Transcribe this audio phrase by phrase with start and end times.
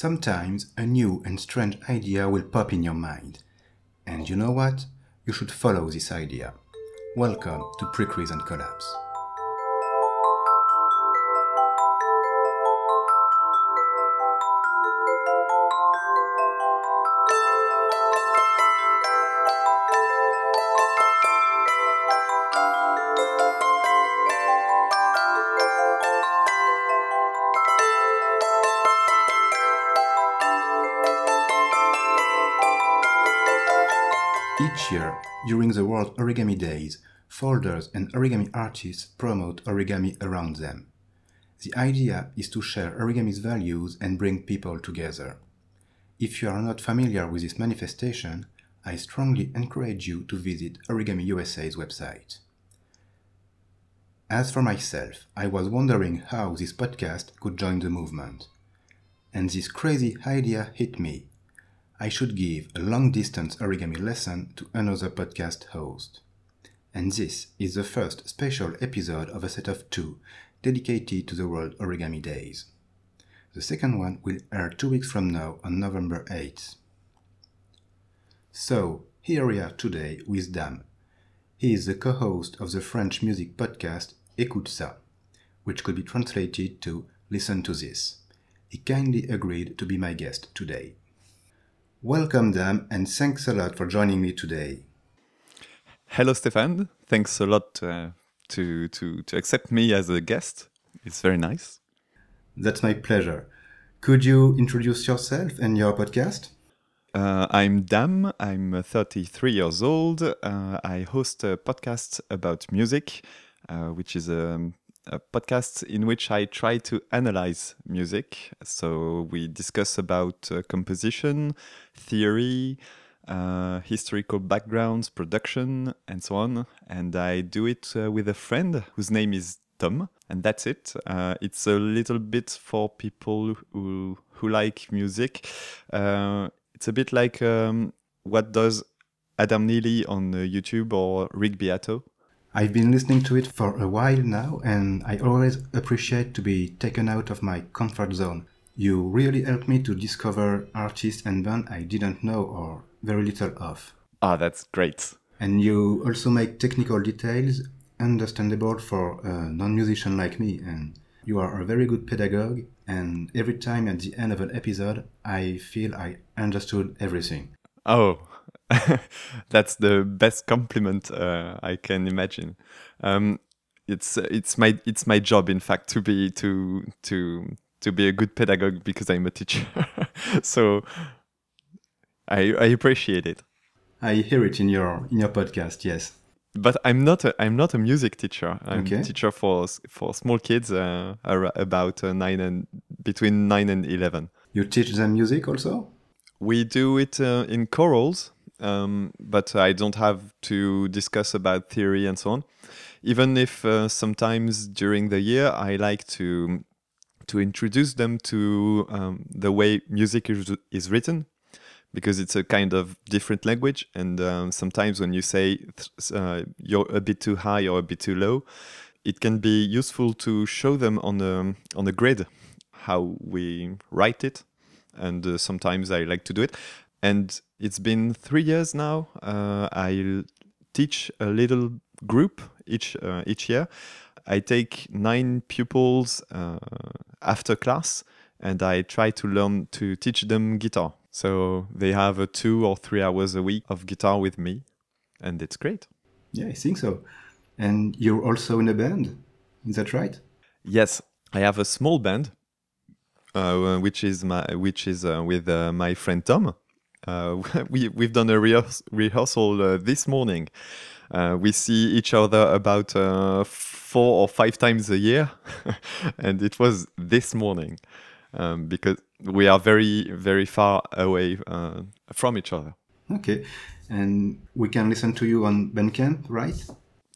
[0.00, 3.42] Sometimes a new and strange idea will pop in your mind.
[4.06, 4.86] And you know what?
[5.26, 6.54] You should follow this idea.
[7.16, 8.94] Welcome to Pre-Crease and Collapse.
[35.48, 40.88] During the World Origami Days, folders and origami artists promote origami around them.
[41.62, 45.38] The idea is to share origami's values and bring people together.
[46.20, 48.44] If you are not familiar with this manifestation,
[48.84, 52.40] I strongly encourage you to visit Origami USA's website.
[54.28, 58.48] As for myself, I was wondering how this podcast could join the movement.
[59.32, 61.27] And this crazy idea hit me
[62.00, 66.20] I should give a long distance origami lesson to another podcast host.
[66.94, 70.20] And this is the first special episode of a set of two
[70.62, 72.66] dedicated to the World Origami Days.
[73.52, 76.76] The second one will air two weeks from now on November 8th.
[78.52, 80.84] So, here we are today with Dam.
[81.56, 84.94] He is the co host of the French music podcast Écoute ça,
[85.64, 88.18] which could be translated to Listen to This.
[88.68, 90.94] He kindly agreed to be my guest today.
[92.02, 94.84] Welcome, Dam, and thanks a lot for joining me today.
[96.06, 96.88] Hello, Stefan.
[97.08, 98.10] Thanks a lot uh,
[98.50, 100.68] to, to, to accept me as a guest.
[101.04, 101.80] It's very nice.
[102.56, 103.48] That's my pleasure.
[104.00, 106.50] Could you introduce yourself and your podcast?
[107.14, 108.32] Uh, I'm Dam.
[108.38, 110.22] I'm uh, 33 years old.
[110.22, 110.34] Uh,
[110.84, 113.24] I host a podcast about music,
[113.68, 114.70] uh, which is a
[115.08, 118.52] a podcast in which I try to analyze music.
[118.62, 121.54] So we discuss about uh, composition,
[121.94, 122.78] theory,
[123.26, 126.66] uh, historical backgrounds, production, and so on.
[126.86, 130.94] And I do it uh, with a friend whose name is Tom, and that's it.
[131.06, 135.46] Uh, it's a little bit for people who who like music.
[135.92, 137.92] Uh, it's a bit like um,
[138.22, 138.84] what does
[139.38, 142.02] Adam Neely on uh, YouTube or Rick Beato.
[142.58, 146.70] I've been listening to it for a while now, and I always appreciate to be
[146.70, 148.48] taken out of my comfort zone.
[148.74, 153.52] You really helped me to discover artists and bands I didn't know or very little
[153.58, 153.94] of.
[154.20, 155.14] Ah, that's great.
[155.38, 157.62] And you also make technical details
[158.00, 162.62] understandable for a non-musician like me, and you are a very good pedagogue.
[162.88, 167.50] And every time at the end of an episode, I feel I understood everything.
[167.86, 168.18] Oh,
[169.50, 172.56] That's the best compliment uh, I can imagine.
[173.02, 173.40] Um,
[173.86, 178.12] it's it's my it's my job, in fact, to be to to to be a
[178.12, 179.66] good pedagogue because I'm a teacher.
[180.42, 180.82] so
[182.28, 183.42] I I appreciate it.
[184.02, 185.84] I hear it in your in your podcast.
[185.84, 186.12] Yes.
[186.54, 188.58] But I'm not a, I'm not a music teacher.
[188.64, 188.96] I'm Okay.
[189.00, 192.66] a teacher for for small kids uh, about uh, nine and
[193.02, 194.30] between nine and eleven.
[194.52, 195.88] You teach them music also?
[196.40, 202.06] We do it uh, in chorals, um, but I don't have to discuss about theory
[202.06, 202.44] and so on.
[203.02, 206.64] Even if uh, sometimes during the year I like to
[207.26, 211.26] to introduce them to um, the way music is, is written,
[211.92, 213.86] because it's a kind of different language.
[213.94, 215.58] And um, sometimes when you say
[216.14, 218.44] uh, you're a bit too high or a bit too low,
[219.04, 222.26] it can be useful to show them on a on a grid
[222.72, 224.44] how we write it
[224.98, 226.56] and uh, sometimes I like to do it.
[227.02, 229.08] And it's been three years now.
[229.22, 230.24] Uh, I
[230.72, 231.72] teach a little
[232.06, 233.68] group each uh, each year.
[234.26, 236.58] I take nine pupils uh,
[237.22, 238.04] after class,
[238.40, 240.92] and I try to learn to teach them guitar.
[241.10, 244.62] So they have uh, two or three hours a week of guitar with me,
[245.20, 245.86] and it's great.
[246.32, 247.00] Yeah, I think so.
[247.58, 249.16] And you're also in a band.
[249.66, 250.20] Is that right?
[250.62, 251.02] Yes,
[251.32, 252.30] I have a small band,
[253.34, 256.54] uh, which is my which is uh, with uh, my friend Tom.
[257.06, 260.48] Uh, we we've done a rehears- rehearsal uh, this morning.
[261.10, 265.30] Uh, we see each other about uh, four or five times a year,
[266.18, 267.78] and it was this morning
[268.34, 272.74] um, because we are very very far away uh, from each other.
[273.10, 273.44] Okay.
[273.90, 276.62] And we can listen to you on Bandcamp, right?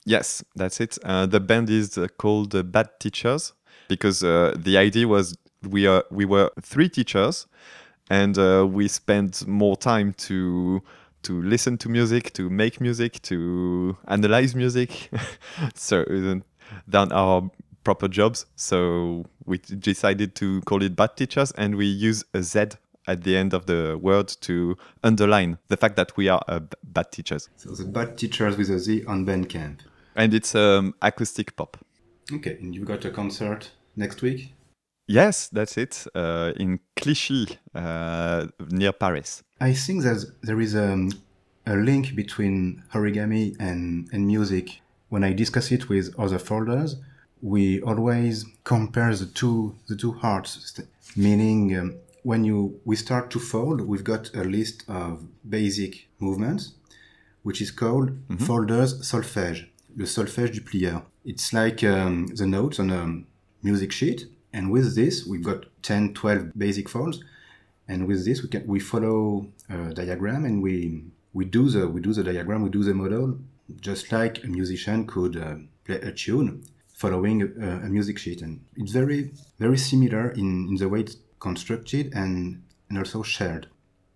[0.04, 0.98] Yes, that's it.
[1.04, 3.52] Uh, the band is uh, called uh, Bad Teachers
[3.88, 5.36] because uh, the idea was
[5.68, 7.46] we are we were three teachers,
[8.12, 10.82] and uh, we spent more time to
[11.22, 15.08] to listen to music, to make music, to analyze music.
[15.74, 16.04] so
[16.86, 17.50] than our
[17.84, 18.44] proper jobs.
[18.56, 22.76] So we decided to call it bad teachers, and we use a Z
[23.06, 27.12] at the end of the word to underline the fact that we are uh, bad
[27.12, 27.48] teachers.
[27.56, 29.78] So the bad teachers with a Z on Bandcamp.
[30.14, 31.78] And it's um, acoustic pop.
[32.30, 34.52] Okay, and you've got a concert next week?
[35.12, 36.06] Yes, that's it.
[36.14, 39.42] Uh, in Clichy, uh, near Paris.
[39.60, 41.06] I think that there is a,
[41.66, 44.80] a link between origami and, and music.
[45.10, 46.96] When I discuss it with other folders,
[47.42, 50.80] we always compare the two the two arts,
[51.14, 56.72] meaning um, when you we start to fold, we've got a list of basic movements,
[57.42, 58.44] which is called mm-hmm.
[58.46, 61.02] folders solfège, le solfège du plieur.
[61.26, 63.22] It's like um, the notes on a
[63.62, 67.22] music sheet, and with this we've got 10, 12 basic folds,
[67.88, 72.00] and with this we can we follow a diagram and we we do the we
[72.00, 73.38] do the diagram, we do the model,
[73.80, 76.64] just like a musician could uh, play a tune
[76.94, 77.46] following a,
[77.86, 82.62] a, music sheet, and it's very very similar in, in the way it's constructed and,
[82.88, 83.66] and also shared.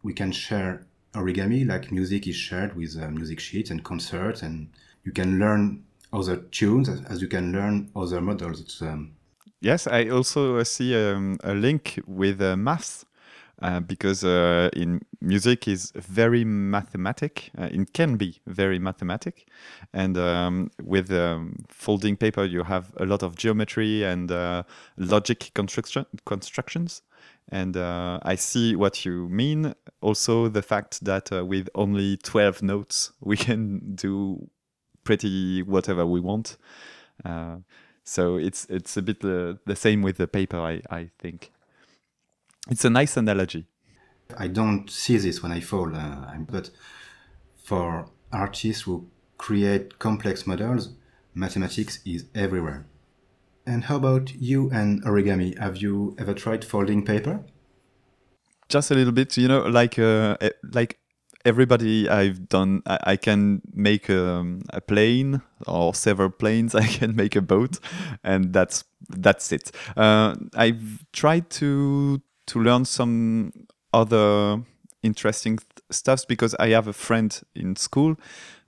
[0.03, 4.69] We can share origami like music is shared with uh, music sheets and concerts, and
[5.05, 8.61] you can learn other tunes as you can learn other models.
[8.61, 9.13] It's, um,
[9.61, 13.05] yes, I also uh, see um, a link with uh, maths.
[13.63, 17.51] Uh, because uh, in music is very mathematic.
[17.57, 19.49] Uh, it can be very mathematic,
[19.95, 24.63] and um, with um, folding paper, you have a lot of geometry and uh,
[24.99, 27.01] logic construction constructions
[27.49, 29.75] and uh, I see what you mean.
[30.01, 34.51] Also, the fact that with only 12 notes, we can do
[35.05, 36.59] pretty whatever we want.
[38.07, 41.51] So it's it's a bit uh, the same with the paper, I, I think.
[42.71, 43.67] It's a nice analogy.
[44.39, 46.71] I don't see this when I fold, uh, but
[47.57, 49.09] for artists who
[49.39, 50.91] create complex models,
[51.35, 52.87] mathematics is everywhere.
[53.67, 55.59] And how about you and origami?
[55.59, 57.45] Have you ever tried folding paper?
[58.69, 60.37] Just a little bit, you know, like uh,
[60.73, 60.99] like
[61.47, 62.83] everybody I've done.
[62.85, 66.75] I, I can make a, um, a, plane or several planes.
[66.85, 67.79] I can make a boat,
[68.23, 69.71] and that's that's it.
[69.97, 73.53] Uh, I've tried to to learn some
[73.95, 74.61] other
[75.03, 78.17] interesting th- stuffs because I have a friend in school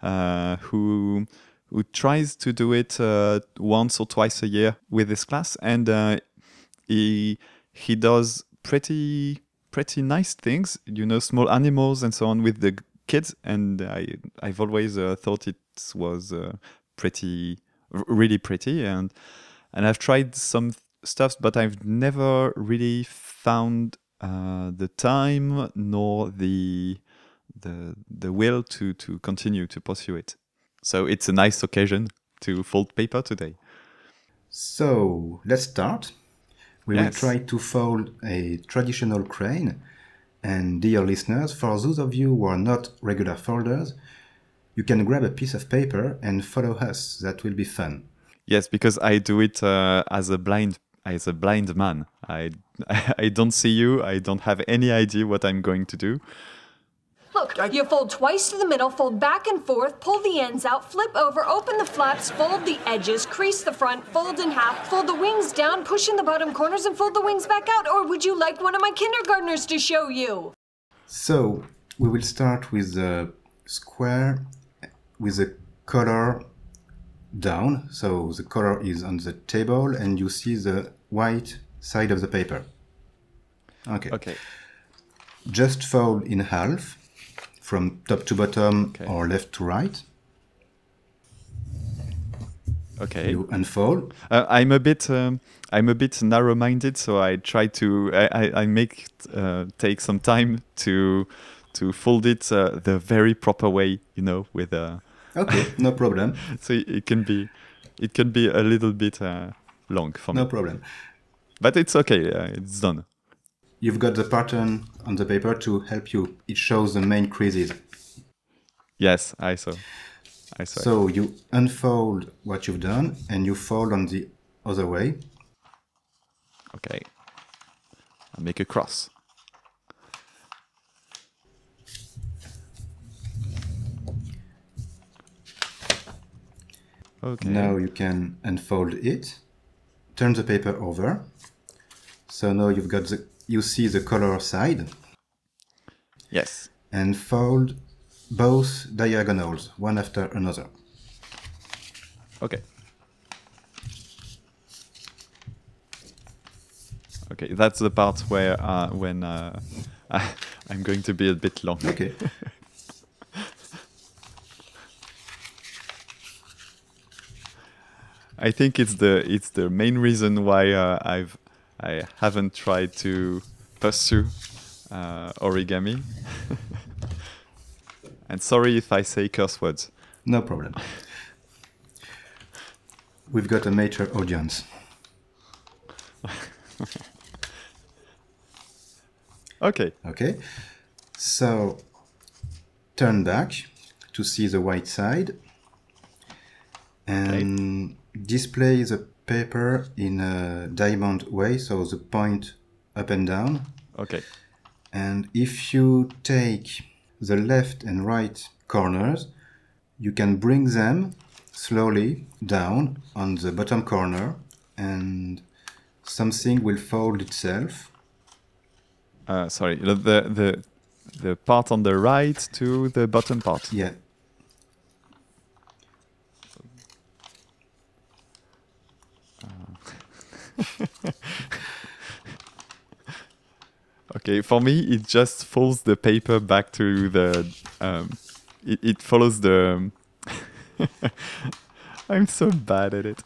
[0.03, 1.27] uh, who
[1.67, 5.89] who tries to do it uh, once or twice a year with his class, and
[5.89, 6.19] uh,
[6.87, 7.39] he
[7.73, 9.43] he does pretty
[9.79, 12.77] pretty nice things, you know, small animals and so on with the
[13.07, 13.33] kids.
[13.45, 14.09] And I
[14.43, 15.55] I've always uh, thought it
[15.95, 16.57] was uh,
[16.97, 17.61] pretty,
[18.09, 19.15] really pretty, and
[19.73, 26.99] and I've tried some stuff, but I've never really found uh, the time nor the
[27.61, 30.35] the the will to to continue to pursue it.
[30.83, 32.09] So it's a nice occasion
[32.41, 33.55] to fold paper today.
[34.51, 36.11] So let's start.
[36.89, 37.05] We yes.
[37.05, 39.83] will try to fold a traditional crane.
[40.43, 43.93] And dear listeners, for those of you who are not regular folders,
[44.75, 47.19] you can grab a piece of paper and follow us.
[47.19, 48.09] That will be fun.
[48.47, 52.07] Yes, because I do it uh, as a blind as a blind man.
[52.27, 52.53] I
[53.19, 54.03] I don't see you.
[54.03, 56.21] I don't have any idea what I'm going to do.
[57.39, 60.91] Look, you fold twice to the middle, fold back and forth, pull the ends out,
[60.91, 65.07] flip over, open the flaps, fold the edges, crease the front, fold in half, fold
[65.07, 67.87] the wings down, push in the bottom corners, and fold the wings back out.
[67.87, 70.53] Or would you like one of my kindergartners to show you?
[71.07, 71.63] So,
[71.97, 73.33] we will start with a
[73.67, 74.45] square
[75.21, 75.55] with the
[75.87, 76.43] color
[77.39, 77.89] down.
[77.93, 82.27] So, the color is on the table, and you see the white side of the
[82.27, 82.65] paper.
[83.87, 84.11] Okay.
[84.11, 84.35] Okay.
[85.49, 86.98] Just fold in half
[87.69, 89.05] from top to bottom okay.
[89.05, 90.03] or left to right.
[92.99, 93.31] Okay.
[93.31, 94.15] You unfold.
[94.31, 95.11] Uh, I'm a bit.
[95.11, 98.11] Um, I'm a bit narrow-minded, so I try to.
[98.15, 101.27] I, I make uh, take some time to
[101.75, 104.01] to fold it uh, the very proper way.
[104.15, 105.01] You know, with a.
[105.37, 106.37] Uh, okay, no problem.
[106.61, 107.49] so it can be,
[108.01, 109.51] it can be a little bit uh,
[109.91, 110.45] long for no me.
[110.45, 110.83] No problem.
[111.61, 112.33] But it's okay.
[112.33, 113.05] Uh, it's done.
[113.81, 116.37] You've got the pattern on the paper to help you.
[116.49, 117.73] It shows the main creases.
[118.99, 119.73] Yes, I saw.
[120.59, 120.81] I saw.
[120.81, 124.29] So you unfold what you've done and you fold on the
[124.67, 125.15] other way.
[126.75, 127.01] Okay.
[128.37, 129.11] I make a cross.
[137.23, 137.49] Okay.
[137.49, 139.39] Now you can unfold it.
[140.17, 141.25] Turn the paper over.
[142.29, 144.87] So now you've got the you see the color side.
[146.31, 146.69] Yes.
[146.93, 147.75] And fold
[148.31, 150.67] both diagonals, one after another.
[152.43, 152.61] Okay.
[157.33, 159.59] Okay, that's the part where uh, when uh,
[160.11, 161.79] I'm going to be a bit long.
[161.85, 162.15] Okay.
[168.39, 171.37] I think it's the it's the main reason why uh, I've
[171.81, 173.43] I haven't tried to
[173.81, 174.27] pursue
[174.91, 176.03] uh, origami.
[178.29, 179.91] and sorry if I say curse words.
[180.25, 180.75] No problem.
[183.31, 184.65] We've got a major audience.
[189.61, 189.93] Okay.
[190.07, 190.37] Okay.
[191.17, 191.79] So
[192.97, 193.53] turn back
[194.13, 195.37] to see the white side
[197.07, 202.55] and display the paper in a diamond way, so the point
[202.97, 203.63] up and down.
[203.99, 204.23] Okay.
[204.93, 206.83] And if you take
[207.21, 209.29] the left and right corners,
[210.01, 211.15] you can bring them
[211.53, 214.37] slowly down on the bottom corner
[214.77, 215.43] and
[216.05, 217.91] something will fold itself.
[219.27, 220.63] Uh, sorry, the, the the
[221.21, 223.73] the part on the right to the bottom part.
[223.73, 223.93] Yeah.
[234.17, 237.55] Okay, for me, it just folds the paper back to the.
[237.81, 238.11] Um,
[238.67, 239.91] it, it follows the.
[242.09, 243.23] I'm so bad at it.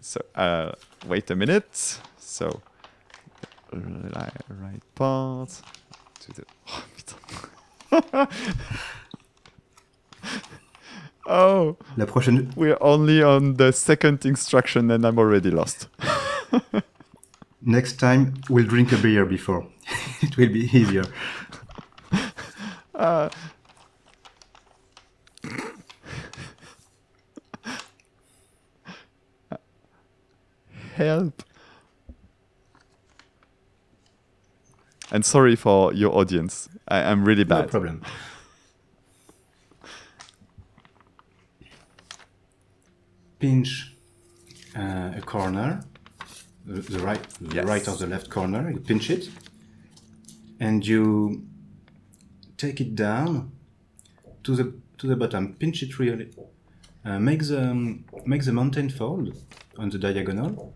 [0.00, 0.72] So, uh,
[1.06, 2.00] wait a minute.
[2.18, 2.62] So,
[3.70, 5.60] right, part
[6.20, 6.44] to the.
[7.92, 8.28] Oh.
[11.26, 11.76] oh.
[11.96, 15.88] La prochaine, We're only on the second instruction and I'm already lost.
[17.62, 19.66] next time we'll drink a beer before.
[20.22, 21.04] it will be easier.
[22.94, 23.28] Uh.
[30.94, 31.42] Help.
[35.12, 36.68] And sorry for your audience.
[36.88, 37.66] I, I'm really bad.
[37.66, 38.02] No problem.
[43.38, 43.94] Pinch
[44.76, 45.82] uh, a corner,
[46.64, 48.70] the, the right, the right or the left corner.
[48.70, 49.28] You pinch it,
[50.60, 51.44] and you
[52.56, 53.52] take it down
[54.44, 55.54] to the to the bottom.
[55.54, 56.30] Pinch it really.
[57.04, 59.34] Uh, make the um, make the mountain fold
[59.78, 60.74] on the diagonal.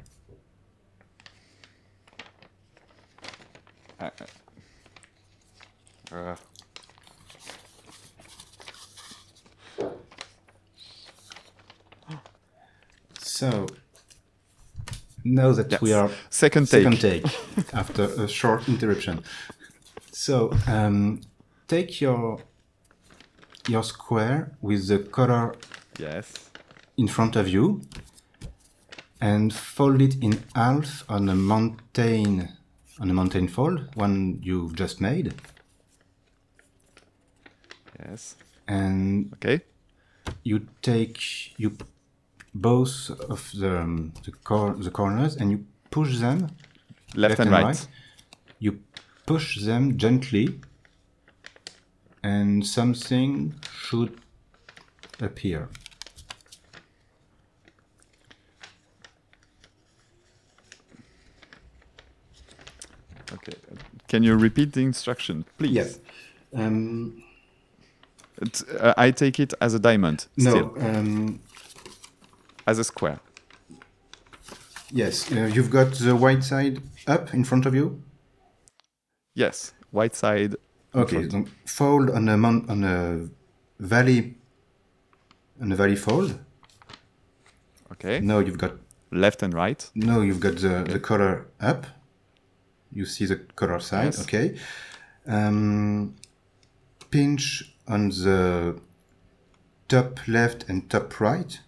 [13.41, 13.67] So
[15.25, 17.25] now that we are Second second take.
[17.25, 19.23] take after a short interruption.
[20.13, 21.21] So um,
[21.69, 22.41] take your
[23.69, 25.55] your square with the color
[25.99, 26.51] Yes.
[26.97, 27.81] in front of you
[29.21, 32.49] and fold it in half on a mountain
[33.01, 35.33] on a mountain fold one you've just made
[37.99, 38.37] Yes.
[38.69, 39.61] and Okay.
[40.43, 41.19] you take
[41.59, 41.71] you
[42.55, 46.49] both of the um, the, cor- the corners and you push them
[47.15, 47.89] Left, and right.
[48.61, 48.81] You
[49.27, 50.61] push them gently,
[52.23, 54.21] and something should
[55.21, 55.69] appear.
[63.33, 63.53] Okay.
[64.09, 65.73] Can you repeat the instruction, please?
[65.73, 65.99] Yes.
[66.55, 67.23] Um,
[68.79, 70.27] uh, I take it as a diamond.
[70.37, 70.51] no.
[70.51, 70.75] Still.
[70.79, 71.41] Um,
[72.71, 73.19] As a square.
[75.03, 75.31] yes.
[75.33, 76.77] Uh, you've got the white side
[77.15, 77.87] up in front of you.
[79.35, 79.75] Yes.
[79.91, 80.55] White side.
[80.95, 81.29] Okay.
[81.67, 83.29] fold on a mon- on a
[83.93, 84.21] valley.
[85.63, 86.39] On a valley fold.
[87.93, 88.21] Okay.
[88.21, 88.73] Now you've got
[89.13, 89.91] Left and right.
[89.97, 91.85] No, you've got the, the color up.
[92.93, 94.23] You see the color side, Yes.
[94.23, 94.57] okay.
[95.27, 96.15] Um,
[97.11, 98.79] pinch on the
[99.89, 101.59] top left and top right,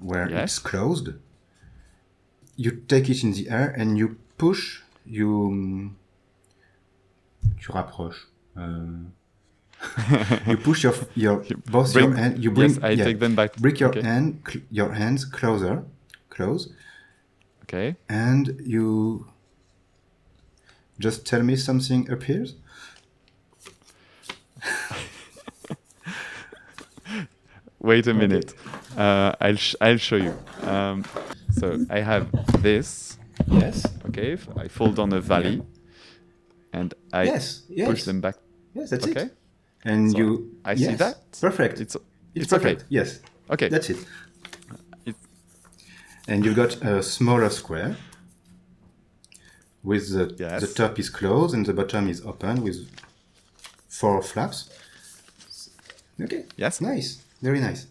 [0.00, 0.42] where Yes.
[0.50, 1.08] it's closed.
[2.56, 4.80] You take it in the air and you push.
[5.06, 5.92] You
[7.60, 8.26] tu rapproches.
[8.56, 9.08] Uh,
[10.50, 11.36] you push your your
[11.70, 12.44] both Bring- your hand.
[12.44, 12.70] You bring.
[12.70, 13.56] yes, I yeah, take them back.
[13.56, 14.02] Bring your Okay.
[14.02, 15.84] hand, your hands closer,
[16.28, 16.68] close,
[17.62, 17.96] Okay.
[18.08, 19.26] and you
[20.98, 22.54] just tell me something appears.
[27.80, 28.54] Wait a minute.
[28.96, 30.34] Uh, I'll sh- I'll show you.
[30.62, 31.04] Um,
[31.52, 32.28] so I have
[32.62, 33.16] this.
[33.46, 33.86] Yes.
[34.08, 34.36] Okay.
[34.56, 35.62] I fold on a valley,
[36.72, 37.88] and I Yes, yes.
[37.88, 38.36] push them back.
[38.74, 39.22] Yes, that's Okay.
[39.22, 39.36] it.
[39.84, 40.50] And So you.
[40.64, 41.16] I see that.
[41.40, 41.80] Perfect.
[41.80, 42.62] It's It's it's okay.
[42.74, 42.84] perfect.
[42.90, 43.20] Yes.
[43.50, 43.68] Okay.
[43.70, 43.96] That's it.
[45.06, 45.16] It-
[46.28, 47.96] And you've got a smaller square
[49.82, 50.60] with the, Yes.
[50.60, 52.76] the top is closed and the bottom is open with
[53.88, 54.68] four flaps.
[56.20, 56.44] Okay.
[56.56, 56.80] Yes.
[56.80, 57.22] Nice.
[57.42, 57.86] Very nice.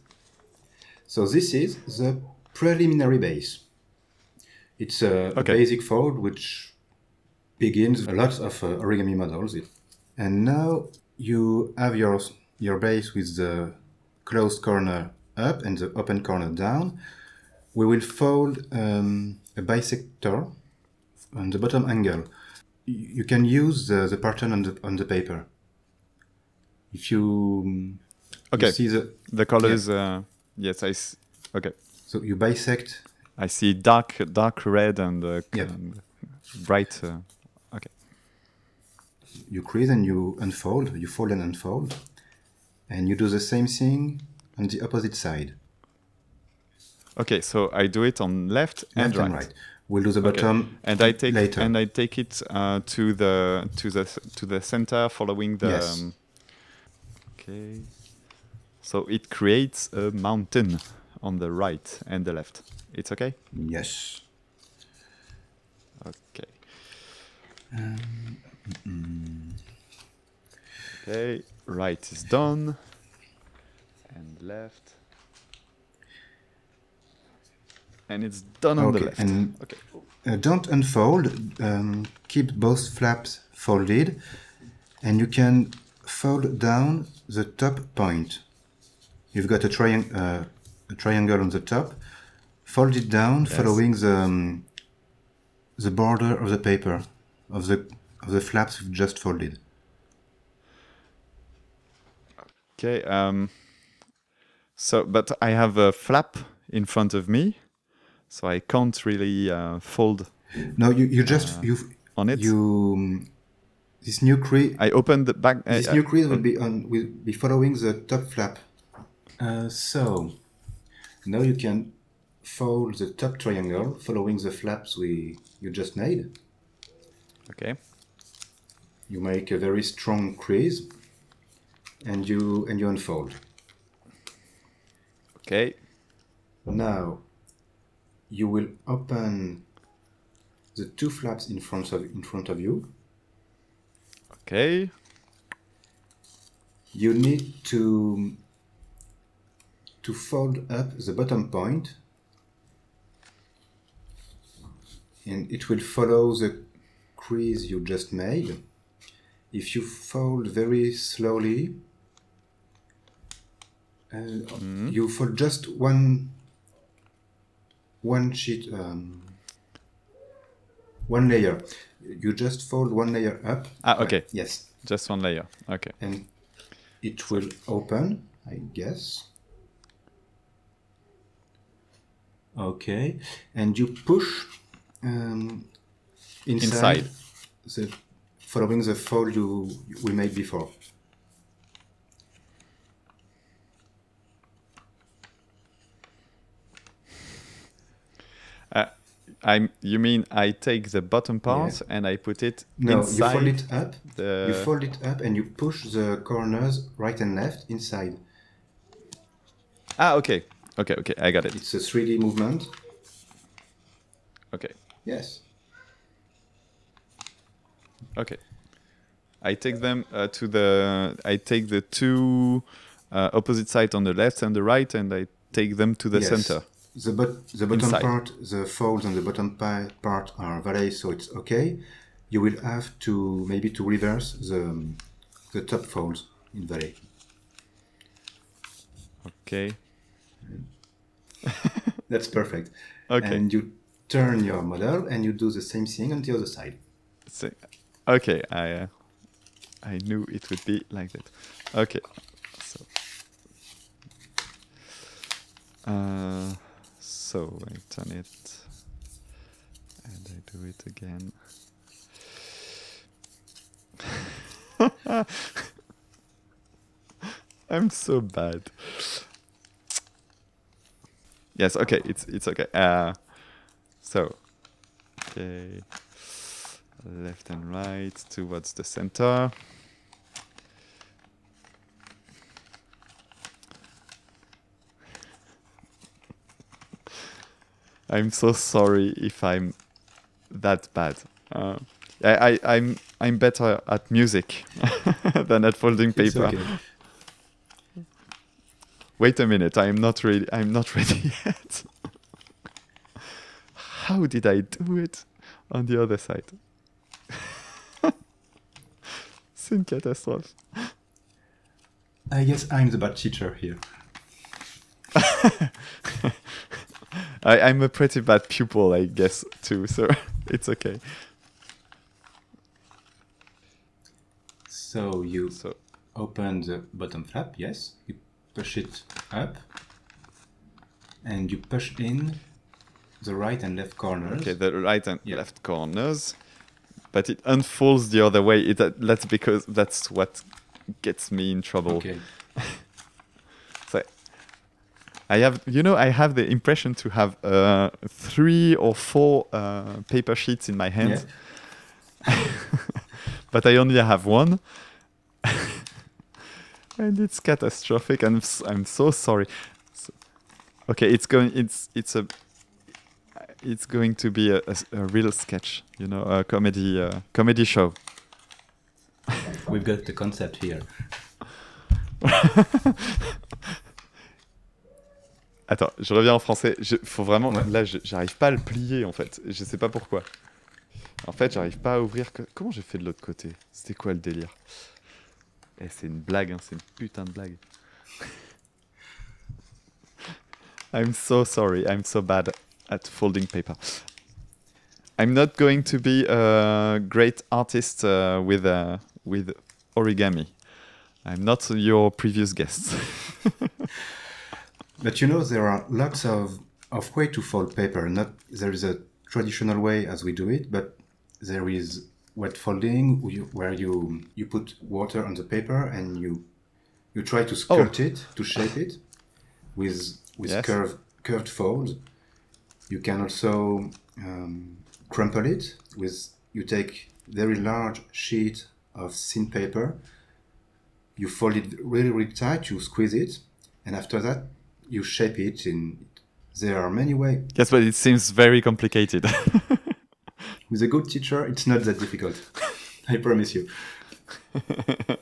[1.07, 2.21] So this is the
[2.53, 3.59] preliminary base.
[4.77, 5.53] It's a, Okay.
[5.53, 6.73] basic fold which
[7.57, 9.55] begins a lot of uh, origami models.
[10.17, 10.87] And now
[11.17, 12.19] you have your
[12.59, 13.73] your base with the
[14.25, 16.99] closed corner up and the open corner down.
[17.73, 20.51] We will fold um, a bisector
[21.35, 22.23] on the bottom angle.
[22.85, 25.45] You can use the, the pattern on the on the paper.
[26.93, 27.97] If you,
[28.51, 28.71] um, you Okay.
[28.71, 29.87] see the The colors.
[29.89, 30.21] Uh,
[30.57, 30.89] yes, I.
[30.89, 31.15] S-
[31.55, 31.71] okay.
[32.07, 33.01] so you bisect
[33.37, 35.69] I see dark, dark red and, uh, Yep.
[35.69, 36.01] and
[36.67, 37.01] bright.
[37.03, 37.17] Uh,
[37.73, 37.89] okay.
[39.51, 41.95] you crease and you unfold, you fold and unfold,
[42.89, 44.21] and you do the same thing
[44.57, 45.53] on the opposite side,
[47.17, 47.41] Okay.
[47.41, 49.25] So I do it on left, and right.
[49.25, 49.53] and right.
[49.89, 50.41] We'll do the Okay.
[50.41, 51.61] bottom and I take later.
[51.61, 55.67] and I take it uh, to the to the to the center, following the.
[55.69, 56.01] Yes.
[56.01, 56.13] Um,
[57.33, 57.81] okay.
[58.89, 60.79] So it creates a mountain
[61.21, 62.63] on the right and the left.
[62.91, 63.35] It's okay.
[63.53, 64.21] yes.
[66.07, 66.49] Okay.
[71.07, 71.43] Okay.
[71.67, 72.77] Right is done.
[74.15, 74.95] And left.
[78.09, 79.19] And it's done on the Okay, left.
[79.19, 79.77] and- okay.
[80.25, 81.27] Uh, don't unfold.
[81.61, 84.19] Um, keep both flaps folded,
[85.03, 85.73] and you can
[86.07, 88.39] fold down the top point.
[89.33, 90.43] You've got a, triang- uh,
[90.89, 91.93] a triangle on the top.
[92.63, 94.65] Fold it down, following the um,
[95.77, 97.01] the border of the paper
[97.49, 97.87] of the
[98.21, 99.57] of the flaps you've just folded.
[102.77, 103.03] Okay.
[103.03, 103.49] Um,
[104.75, 106.37] so, but I have a flap
[106.69, 107.57] in front of me,
[108.27, 110.29] so I can't really uh, fold
[110.77, 111.75] No, you, you just you
[112.15, 112.39] on it.
[112.39, 113.27] you um,
[114.05, 115.65] this new crease I open the back.
[115.65, 118.59] this I- new I- crease will be on will be following the top flap.
[119.39, 120.31] Uh, so
[121.25, 121.93] now you can
[122.43, 126.39] fold the top triangle following the flaps we you just made.
[127.51, 127.75] okay.
[129.09, 130.83] You make a very strong crease,
[132.05, 133.33] and you and you unfold.
[135.37, 135.73] Okay.
[136.65, 137.19] Now
[138.29, 139.63] you will open
[140.75, 142.87] the two flaps in front of in front of you.
[144.41, 144.91] Okay.
[146.91, 148.35] You need to
[150.03, 151.95] to fold up the bottom point
[155.25, 156.63] and it will follow the
[157.15, 158.63] crease you just made.
[159.51, 161.75] If you fold very slowly,
[164.13, 164.17] uh,
[164.89, 166.31] you fold just one
[168.01, 169.21] one sheet um,
[171.07, 171.59] one layer.
[172.01, 173.67] You just fold one layer up.
[173.83, 174.23] Ah, okay.
[174.31, 175.45] Yes Just one layer.
[175.69, 175.91] Okay.
[176.01, 176.25] and
[177.01, 179.28] it will open, I guess.
[182.59, 183.19] Okay,
[183.55, 184.27] and you push
[185.01, 185.63] um,
[186.45, 187.87] inside, Inside.
[187.87, 187.93] The,
[188.39, 189.69] following the fold you
[190.03, 190.69] we made before.
[198.71, 198.85] Uh,
[199.43, 199.69] I.
[199.81, 201.95] You mean I take the bottom part Yeah.
[201.97, 203.95] and I put it No, inside you fold it up.
[204.15, 204.45] the.
[204.49, 208.17] You fold it up and you push the corners right and left inside.
[209.97, 210.43] ah, okay.
[210.79, 210.95] Okay.
[210.99, 211.13] Okay.
[211.17, 211.55] I got it.
[211.55, 212.67] It's a 3D movement.
[214.53, 214.73] Okay.
[215.05, 215.41] Yes.
[218.17, 218.37] Okay.
[219.41, 221.17] I take them uh, to the.
[221.25, 222.63] I take the two
[223.11, 226.19] uh, opposite sides on the left and the right, and I take them to the
[226.19, 226.29] Yes.
[226.29, 226.65] center.
[226.95, 228.01] The, bot- the bottom Inside.
[228.01, 231.79] part, the folds on the bottom pi- part are valley, so it's okay.
[232.29, 234.61] You will have to maybe to reverse the
[235.53, 236.95] the top folds in valley.
[239.45, 239.71] Okay.
[242.09, 242.71] That's perfect.
[243.09, 243.35] Okay.
[243.35, 243.73] And you
[244.07, 246.77] turn your model and you do the same thing on the other side.
[247.27, 247.51] So,
[248.07, 248.41] okay.
[248.51, 248.71] I.
[248.71, 248.87] Uh,
[249.81, 251.29] I knew it would be like that.
[251.73, 251.99] Okay.
[252.61, 252.85] So.
[255.85, 256.53] Uh,
[256.99, 258.57] so I turn it,
[260.03, 261.31] and I do it again.
[267.69, 268.71] I'm so bad.
[271.59, 271.75] Yes.
[271.75, 272.01] Okay.
[272.05, 272.67] It's it's okay.
[272.73, 273.13] Uh,
[274.01, 274.33] so.
[275.31, 275.81] Okay.
[277.05, 279.51] Left and right towards the center.
[288.09, 289.73] I'm so sorry if I'm
[290.49, 291.17] that bad.
[291.51, 291.77] Uh,
[292.23, 294.63] I, I, I'm I'm better at music
[295.35, 296.45] than at folding paper.
[296.45, 296.63] okay.
[299.19, 300.47] Wait a minute, I'm not ready.
[300.53, 301.83] I'm not ready yet.
[303.73, 305.25] How did I do it
[305.71, 306.45] on the other side?
[309.71, 310.53] Une catastrophe.
[312.31, 313.77] I guess I'm the bad teacher here.
[317.43, 319.87] I, I'm a pretty bad pupil, I guess, too.
[319.87, 320.07] So
[320.47, 320.99] it's okay.
[324.67, 325.75] So you So
[326.15, 327.93] open the bottom flap, yes.
[328.07, 328.15] You
[328.53, 329.55] push it up,
[331.25, 332.35] and you push in
[333.21, 334.41] the right and left corners.
[334.41, 335.37] okay, the right and Yeah.
[335.37, 336.35] left corners,
[337.11, 338.61] but it unfolds the other way.
[338.61, 340.43] It that's because that's what
[341.01, 341.97] gets me in trouble.
[341.97, 342.19] Okay.
[343.91, 344.03] So
[345.31, 350.01] I have, you know, I have the impression to have uh, three or four uh,
[350.09, 351.25] paper sheets in my hands,
[353.51, 354.59] but I only have one.
[356.99, 359.45] And it's catastrophic and I'm I'm so sorry.
[359.93, 360.13] So-
[360.89, 362.25] okay, it's going it's it's a
[363.63, 367.11] it's going to be a, a s- a real sketch, you know, a comedy uh,
[367.33, 367.93] comedy show.
[369.69, 370.81] We've got the concept here.
[375.67, 376.75] Attends, je reviens en français.
[376.79, 377.49] Je, faut vraiment.
[377.53, 377.63] Ouais.
[377.69, 379.39] Là, j'arrive pas à le plier en fait.
[379.45, 380.23] Je sais pas pourquoi.
[381.27, 382.31] En fait, j'arrive pas à ouvrir.
[382.33, 383.49] que- Comment j'ai fait de l'autre côté?
[383.71, 384.49] C'était quoi le délire?
[385.79, 387.55] Eh, c'est une blague, hein, c'est une putain de blague.
[390.93, 391.85] I'm so sorry.
[391.87, 392.49] I'm so bad
[392.89, 393.75] at folding paper.
[395.17, 399.53] I'm not going to be a great artist uh, with uh, with
[399.95, 400.47] origami.
[401.25, 402.95] I'm not your previous guest.
[405.01, 406.59] But you know there are lots of
[406.91, 408.09] of way to fold paper.
[408.09, 408.97] Not there is a
[409.29, 410.97] traditional way as we do it, but
[411.41, 413.21] there is wet folding
[413.53, 416.43] where you- you put water on the paper and you
[417.15, 418.97] you try to skirt it to shape it
[419.75, 420.65] with with Yes.
[420.65, 421.95] curved curved folds.
[422.89, 424.77] You can also um,
[425.09, 429.95] crumple it with you take very large sheet of thin paper.
[431.17, 432.69] You fold it really really tight.
[432.69, 433.39] You squeeze it,
[433.85, 434.43] and after that
[434.89, 436.05] you shape it in.
[436.59, 437.41] There are many ways.
[437.55, 439.23] Yes, but it seems very complicated.
[440.69, 442.35] With a good teacher, it's not that difficult.
[443.09, 443.67] I promise you.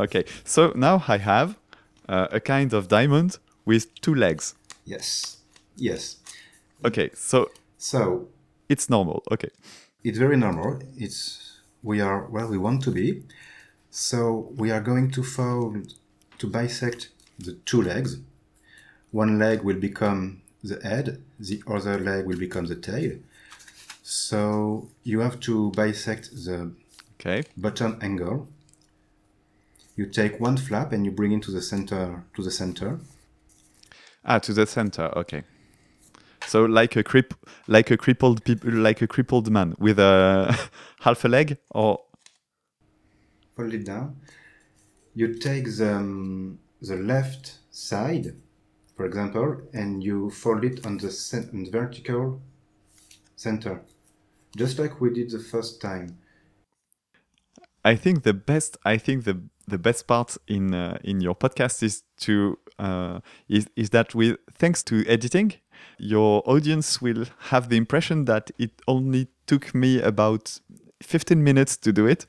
[0.00, 1.56] okay, so now I have
[2.08, 4.54] uh, a kind of diamond with two legs.
[4.84, 5.38] Yes.
[5.76, 6.16] Yes.
[6.84, 8.28] Okay, so So
[8.68, 9.22] it's normal.
[9.30, 9.50] Okay.
[10.04, 10.80] it's very normal.
[10.96, 13.22] It's we are where we want to be.
[13.90, 15.94] So we are going to fold
[16.38, 18.18] to bisect the two legs.
[19.12, 23.18] One leg will become the head, the other leg will become the tail.
[24.02, 26.72] So you have to bisect the
[27.14, 27.42] Okay.
[27.56, 28.48] bottom angle.
[29.96, 33.00] You take one flap and you bring it to the center to the center.
[34.24, 35.10] Ah, to the center.
[35.18, 35.42] Okay.
[36.46, 37.34] So like a crip,
[37.68, 40.56] like a crippled peop- like a crippled man with a
[41.00, 41.98] half a leg, or
[43.56, 44.16] fold it down.
[45.14, 48.34] You take the, um, the left side,
[48.96, 52.40] for example, and you fold it on the, on the vertical
[53.36, 53.82] center,
[54.56, 56.18] just like we did the first time.
[57.84, 61.82] I think the best I think the the best part in uh, in your podcast
[61.82, 65.54] is to uh, is is that with thanks to editing,
[65.98, 70.60] your audience will have the impression that it only took me about
[71.02, 72.24] 15 minutes to do it,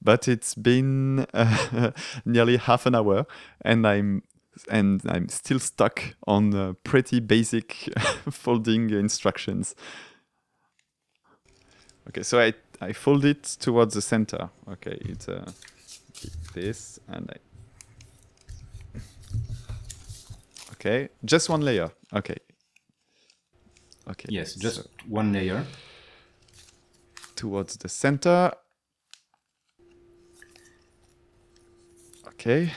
[0.00, 1.90] but it's been uh,
[2.24, 3.26] nearly half an hour,
[3.64, 4.22] and I'm
[4.70, 7.72] and I'm still stuck on uh, pretty basic
[8.30, 9.74] folding instructions.
[12.08, 14.50] Okay, so I I fold it towards the center.
[14.68, 15.50] Okay, it's uh,
[16.54, 17.36] this and I.
[20.72, 21.90] Okay, just one layer.
[22.12, 22.36] Okay.
[24.10, 24.26] Okay.
[24.28, 25.64] Yes, just so one layer.
[27.36, 28.52] towards the center.
[32.26, 32.72] Okay.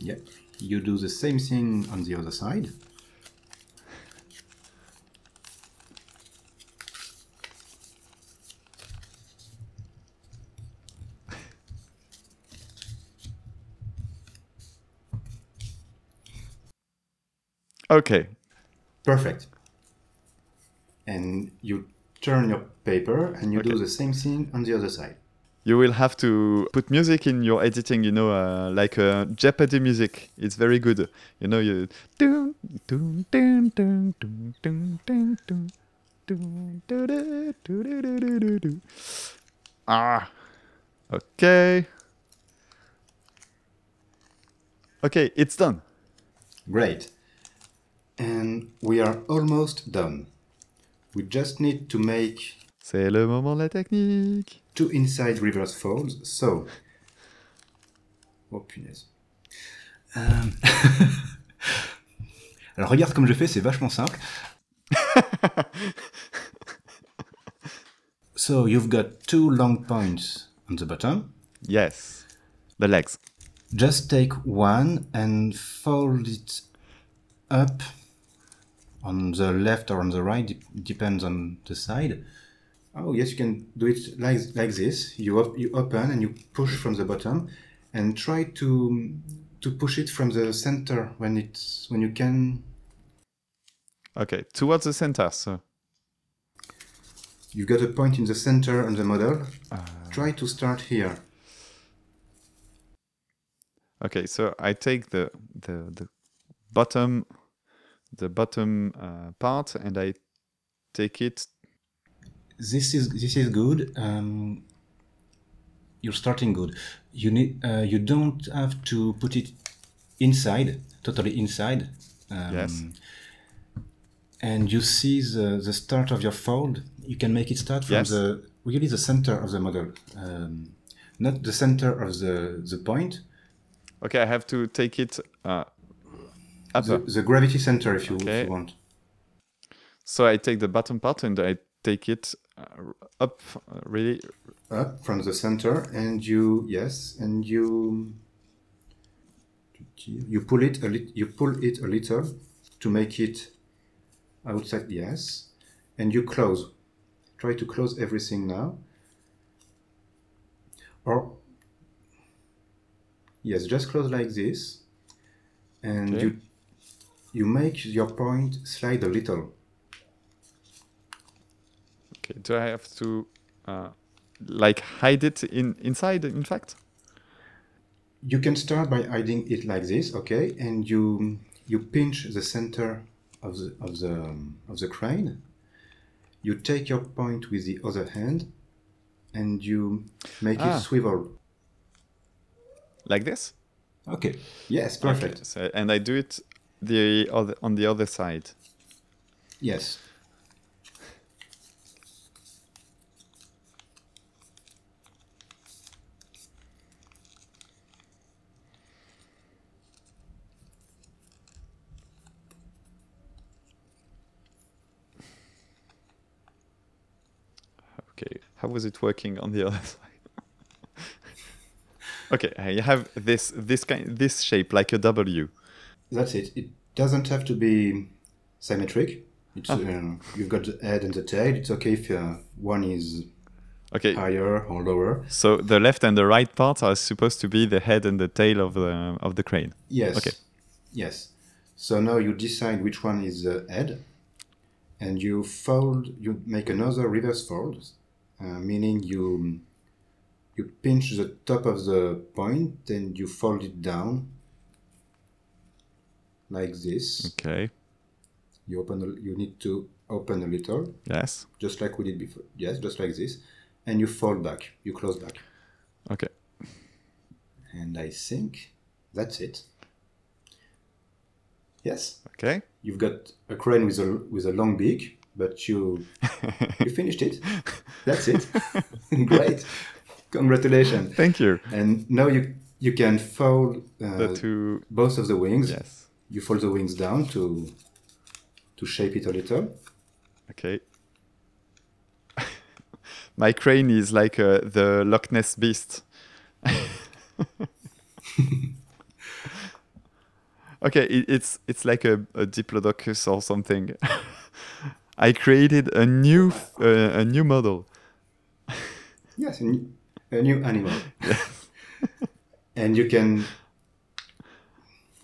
[0.00, 0.20] Yep.
[0.58, 2.70] You do the same thing on the other side.
[17.90, 18.28] Okay.
[19.04, 19.48] Perfect.
[21.06, 21.88] And you
[22.20, 25.16] turn your paper and you do the same thing on the other side
[25.64, 29.78] you will have to put music in your editing you know uh, like uh, jeopardy
[29.78, 31.08] music it's very good
[31.40, 31.88] you know you
[39.88, 40.30] ah
[41.12, 41.86] okay
[45.04, 45.82] okay it's done
[46.70, 47.10] great
[48.18, 50.26] and we are almost done
[51.14, 56.28] we just need to make c'est le moment de la technique two inside reverse folds.
[56.28, 56.66] So,
[58.52, 59.06] oh punaise.
[60.16, 60.20] Euh,
[62.76, 64.18] Alors regarde comme je fais, c'est vachement simple.
[68.34, 71.32] so you've got two long points on the bottom.
[71.68, 72.26] Yes.
[72.78, 73.18] The legs.
[73.74, 76.62] Just take one and fold it
[77.50, 77.82] up
[79.02, 82.24] on the left or on the right, depends on the side.
[82.94, 85.18] Oh yes, you can do it like like this.
[85.18, 87.48] You op- you open and you push from the bottom,
[87.92, 89.14] and try to
[89.60, 92.62] to push it from the center when it's when you can.
[94.16, 95.30] Okay, towards the center.
[95.30, 95.60] So
[97.52, 99.42] You've got a point in the center on the model.
[100.10, 101.16] try to start here.
[104.04, 106.08] okay, so I take the the the
[106.72, 107.26] bottom
[108.16, 110.14] the bottom uh, part and I
[110.94, 111.46] take it.
[112.60, 113.92] This is this is good.
[113.96, 114.62] Um,
[116.02, 116.76] you're starting good.
[117.12, 119.52] You need uh, you don't have to put it
[120.18, 121.88] inside, totally inside.
[122.30, 122.84] Um, Yes.
[124.42, 126.82] And you see the, the start of your fold.
[127.06, 128.08] You can make it start from Yes.
[128.10, 130.72] the really the center of the model, um,
[131.18, 133.20] not the center of the the point.
[134.02, 135.64] Okay, I have to take it uh.
[136.72, 138.44] The, the gravity center, if you, if Okay.
[138.44, 138.74] you want.
[140.04, 142.34] So I take the bottom part and I take it
[143.20, 144.20] up uh, really.
[144.70, 148.12] up from the center and you yes and you
[150.06, 152.24] you pull it a lit, you pull it a little
[152.78, 153.50] to make it
[154.46, 155.48] outside yes
[155.98, 156.72] and you close
[157.36, 158.78] try to close everything now
[161.04, 161.36] or
[163.42, 164.80] yes just close like this
[165.82, 166.22] and Okay.
[166.22, 166.40] you
[167.32, 169.52] you make your point slide a little
[172.30, 173.26] Okay, do I have to
[173.66, 173.88] uh,
[174.46, 176.24] like hide it in inside?
[176.24, 176.76] In fact.
[178.22, 183.02] You can start by hiding it like this, okay, and you you pinch the center
[183.42, 185.42] of the of the um, of the crane.
[186.42, 188.52] You take your point with the other hand,
[189.34, 190.04] and you
[190.40, 190.76] make Ah.
[190.76, 191.30] it swivel.
[193.06, 193.54] Like this?
[194.06, 194.34] Okay.
[194.68, 195.34] Yes, perfect.
[195.34, 196.40] Okay, so, and I do it
[196.82, 198.50] the other on the other side.
[199.60, 199.98] Yes.
[218.22, 221.04] Okay, how was it working on the other side?
[222.32, 225.48] okay, you have this this kind this shape like a W.
[226.12, 226.52] That's it.
[226.56, 228.08] It doesn't have to be
[228.58, 229.24] symmetric.
[229.56, 229.78] It's, uh,
[230.36, 231.54] you've got the head and the tail.
[231.56, 233.24] It's okay if uh, one is
[233.92, 235.24] Okay, higher or lower.
[235.28, 238.28] so the left and the right parts are supposed to be the head and the
[238.28, 239.74] tail of the of the crane.
[239.88, 240.16] Yes.
[240.16, 240.36] Okay.
[240.92, 241.28] Yes.
[241.76, 244.04] So now you decide which one is the head,
[245.00, 246.06] and you fold.
[246.20, 247.84] You make another reverse fold,
[248.40, 249.60] Uh, meaning you
[250.56, 254.28] you pinch the top of the point and you fold it down
[256.50, 257.26] like this.
[257.32, 257.70] Okay.
[258.66, 259.02] You open.
[259.02, 261.46] A, you need to open a little, Yes.
[261.58, 262.42] just like we did before.
[262.56, 263.38] Yes, just like this,
[263.86, 264.72] and you fold back.
[264.84, 265.38] You close back,
[266.10, 266.28] Okay.
[267.72, 268.72] and I think
[269.14, 269.62] that's it.
[271.84, 272.20] Yes.
[272.28, 272.62] Okay.
[272.82, 276.06] You've got a crane with a with a long beak, but you
[276.84, 277.40] you finished it.
[278.04, 278.46] That's it.
[279.26, 279.64] Great.
[280.30, 281.14] Congratulations.
[281.16, 281.58] Thank you.
[281.72, 284.82] And now you you can fold uh, The two.
[284.90, 285.70] both of the wings.
[285.70, 286.06] Yes.
[286.30, 287.40] You fold the wings down to
[288.76, 289.62] to shape it a little.
[290.50, 290.80] Okay.
[293.36, 296.02] My crane is like uh, the Loch Ness beast.
[300.82, 303.94] okay, it, it's it's like a, a diplodocus or something.
[305.18, 307.86] I created a new uh, a new model.
[309.36, 309.92] Yes, a new,
[310.30, 310.92] a new animal.
[312.76, 313.44] and you can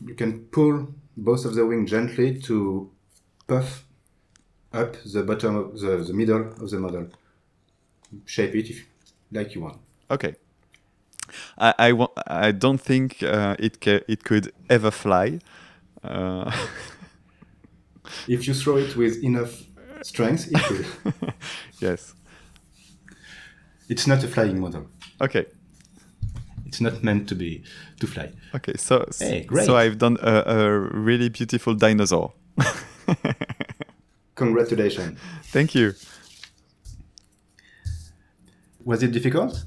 [0.04, 2.90] you can pull both of the wings gently to
[3.46, 3.84] puff
[4.72, 7.08] up the bottom of the, the middle of the model.
[8.24, 8.86] Shape it if,
[9.32, 9.78] like you want.
[10.10, 10.36] Okay.
[11.58, 15.40] I I, wa- I don't think uh, it ca- it could ever fly.
[16.02, 16.50] Uh,
[18.28, 19.64] If you throw it with enough
[20.06, 21.12] strength, will.
[21.80, 22.14] yes.
[23.88, 24.86] it's not a flying model.
[25.20, 25.46] Okay.
[26.66, 27.62] It's not meant to be
[28.00, 28.32] to fly.
[28.54, 28.74] Okay.
[28.76, 29.66] So Hey, great.
[29.66, 32.32] so I've done a, a really beautiful dinosaur.
[34.34, 35.18] Congratulations.
[35.44, 35.94] Thank you.
[38.84, 39.64] Was it difficult?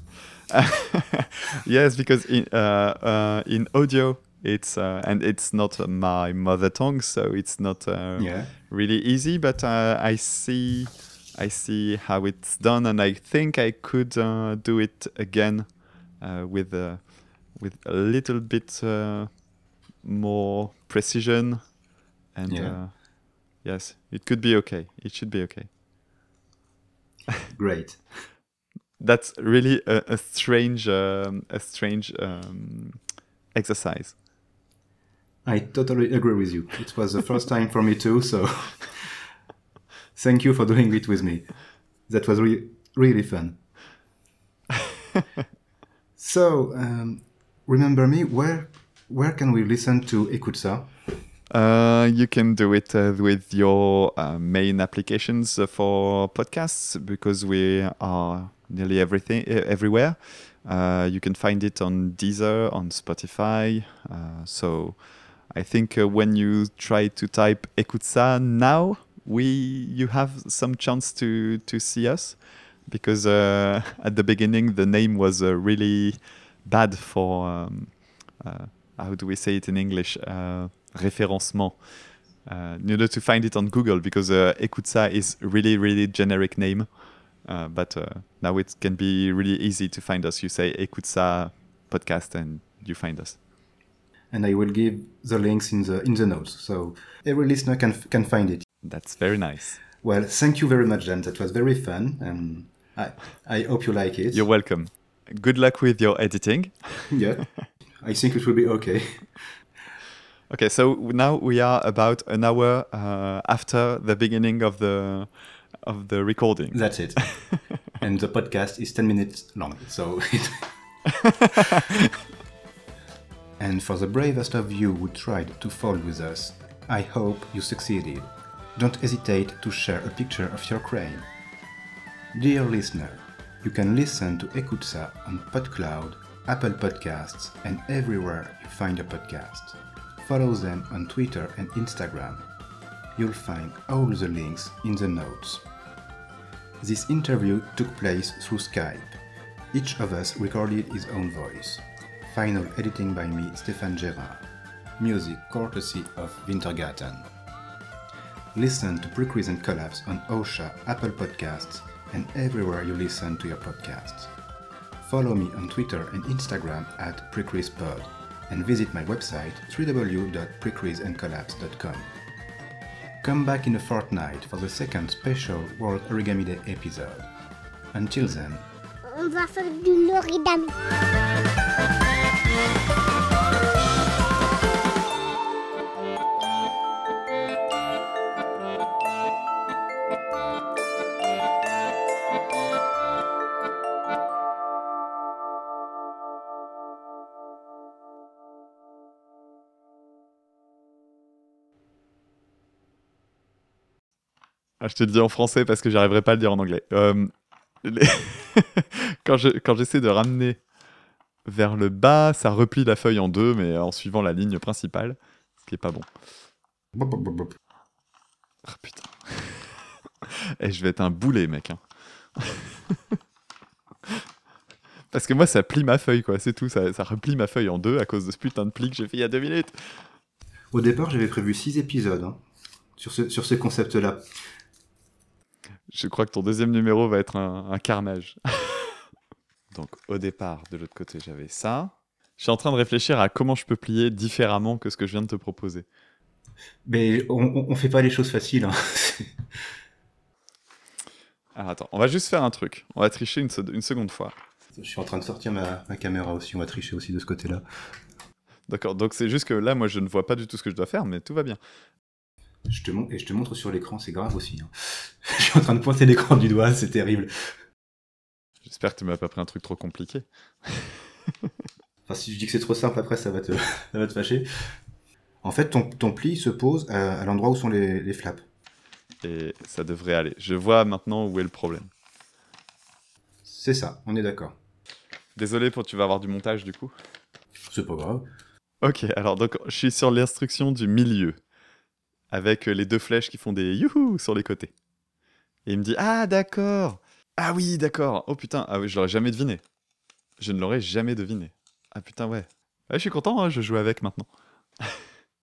[1.66, 7.00] yes, because in uh, uh, in audio it's uh, and it's not my mother tongue,
[7.02, 8.44] so it's not uh, Yeah.
[8.70, 9.38] really easy.
[9.38, 10.86] But uh, I see
[11.38, 15.66] I see how it's done, and I think I could uh, do it again
[16.22, 16.96] uh, with uh,
[17.60, 19.26] with a little bit uh,
[20.02, 21.60] more precision,
[22.34, 22.68] and Yeah.
[22.68, 22.86] uh,
[23.64, 24.86] yes, it could be okay.
[25.02, 25.68] It should be okay.
[27.58, 27.96] Great.
[29.00, 32.92] That's really a, a strange um, a strange um,
[33.56, 34.14] exercise.
[35.46, 36.68] I totally agree with you.
[36.78, 38.48] It was the first time for me too, so
[40.16, 41.44] thank you for doing it with me.
[42.10, 43.56] That was re- really fun.
[46.16, 47.22] so, um,
[47.66, 48.68] remember me, where
[49.08, 50.84] where can we listen to Ekutsa?
[51.52, 57.84] Uh, you can do it uh, with your uh, main applications for podcasts because we
[58.00, 60.16] are nearly everything everywhere.
[60.68, 63.84] Uh, you can find it on Deezer, on Spotify.
[64.08, 64.94] Uh, so
[65.56, 71.12] I think uh, when you try to type Ekutsa now, we you have some chance
[71.14, 72.36] to to see us
[72.88, 76.14] because uh, at the beginning the name was uh, really
[76.66, 77.88] bad for um,
[78.44, 78.66] uh,
[78.98, 80.16] how do we say it in English?
[80.26, 81.72] Uh, référencement
[82.50, 86.58] uh, in order to find it on Google because uh, Ekutsa is really really generic
[86.58, 86.86] name
[87.74, 87.96] but
[88.42, 90.42] now it can be really easy to find us.
[90.42, 91.50] You say Ekutsa
[91.90, 93.36] podcast and you find us
[94.32, 96.94] And I will give the links in the in the notes, so
[97.26, 98.62] every listener can can find it.
[98.82, 101.22] that's very nice Well, thank you very much, Jan.
[101.22, 102.66] That was very fun, and
[102.96, 103.06] I
[103.58, 104.34] I hope you like it.
[104.34, 104.86] you're welcome
[105.40, 106.72] good luck with your editing
[107.10, 107.44] yeah,
[108.10, 109.02] I think it will be okay.
[110.52, 115.28] Okay, so now we are about an hour uh, after the beginning of the
[115.86, 116.72] of the recording.
[116.74, 117.14] That's it.
[118.02, 119.76] and the podcast is 10 minutes long.
[119.88, 120.20] So.
[123.60, 126.52] And for the bravest of you who tried to fall with us,
[126.88, 128.22] I hope you succeeded.
[128.78, 131.22] Don't hesitate to share a picture of your crane.
[132.40, 133.10] Dear listener,
[133.62, 136.14] you can listen to Ekutsa on PodCloud,
[136.48, 139.76] Apple Podcasts, and everywhere you find a podcast.
[140.26, 142.40] Follow them on Twitter and Instagram.
[143.18, 145.60] You'll find all the links in the notes.
[146.82, 149.00] This interview took place through Skype.
[149.74, 151.78] Each of us recorded his own voice.
[152.34, 154.36] Final editing by me, Stéphane Gérard.
[155.00, 157.16] Music courtesy of Wintergarten.
[158.56, 161.80] Listen to Prequiz and Collapse on Ausha, Apple Podcasts,
[162.12, 164.26] and everywhere you listen to your podcasts.
[165.08, 168.00] Follow me on Twitter and Instagram at PrequizPod
[168.50, 171.96] and visit my website www.prequizandcollapse.com.
[173.24, 177.22] Come back in a fortnight for the second special World Origami Day episode.
[177.94, 178.56] Until then,
[179.16, 180.68] On va faire du l'origami.
[204.80, 206.58] Ah, je te le dis en français parce que j'arriverai pas à le dire en
[206.58, 206.82] anglais.
[206.92, 207.26] Euh,
[209.24, 210.58] quand j'essaie de ramener
[211.46, 215.16] vers le bas, ça replie la feuille en deux, mais en suivant la ligne principale,
[215.60, 216.00] ce qui est pas bon.
[216.94, 217.54] bop, bop, bop.
[218.66, 219.02] Ah putain.
[220.60, 221.70] Et je vais être un boulet, mec.
[221.70, 221.78] hein.
[225.10, 226.38] Parce que moi, ça plie ma feuille, quoi.
[226.38, 226.68] C'est tout.
[226.68, 228.96] Ça, ça replie ma feuille en deux à cause de ce putain de pli que
[228.96, 229.72] j'ai fait il y a deux minutes.
[230.72, 232.36] Au départ, j'avais prévu 6 épisodes hein,
[232.96, 234.20] sur ce, sur ce concept-là.
[235.92, 238.36] Je crois que ton deuxième numéro va être un, un carnage.
[239.80, 241.96] Donc, au départ, de l'autre côté, j'avais ça.
[242.36, 245.06] Je suis en train de réfléchir à comment je peux plier différemment que ce que
[245.06, 245.86] je viens de te proposer.
[246.86, 248.64] Mais on, on, fait pas les choses faciles.
[248.66, 248.72] hein.
[251.54, 252.84] Alors, attends, on va juste faire un truc.
[252.94, 254.34] On va tricher une, se- une seconde fois.
[254.76, 257.18] Je suis en train de sortir ma, ma caméra aussi, on va tricher aussi de
[257.18, 257.62] ce côté-là.
[258.68, 260.68] D'accord, donc c'est juste que là, moi, je ne vois pas du tout ce que
[260.70, 261.56] je dois faire, mais tout va bien.
[262.68, 264.60] Je te et je te montre sur l'écran, c'est grave aussi.
[264.62, 264.68] hein.
[265.38, 267.28] je suis en train de pointer l'écran du doigt, c'est terrible.
[268.70, 270.22] J'espère que tu m'as pas pris un truc trop compliqué.
[272.04, 274.12] Enfin, si je dis que c'est trop simple, après, ça va te, ça va te
[274.12, 274.44] fâcher.
[275.44, 278.42] En fait, ton, ton pli se pose à, à l'endroit où sont les, les flaps.
[279.22, 280.34] Et ça devrait aller.
[280.36, 281.84] Je vois maintenant où est le problème.
[283.44, 284.56] C'est ça, on est d'accord.
[285.36, 286.90] Désolé pour tu vas avoir du montage du coup.
[287.70, 288.22] C'est pas grave.
[288.82, 291.36] Ok, alors donc je suis sur l'instruction du milieu.
[292.30, 294.72] Avec les deux flèches qui font des youhou sur les côtés.
[295.66, 297.00] Et il me dit Ah d'accord
[297.42, 299.60] Ah oui, d'accord Oh putain, ah oui, je l'aurais jamais deviné.
[300.40, 301.52] Je ne l'aurais jamais deviné.
[301.90, 302.46] Ah putain, ouais.
[302.90, 304.26] Ouais, je suis content, hein, je joue avec maintenant.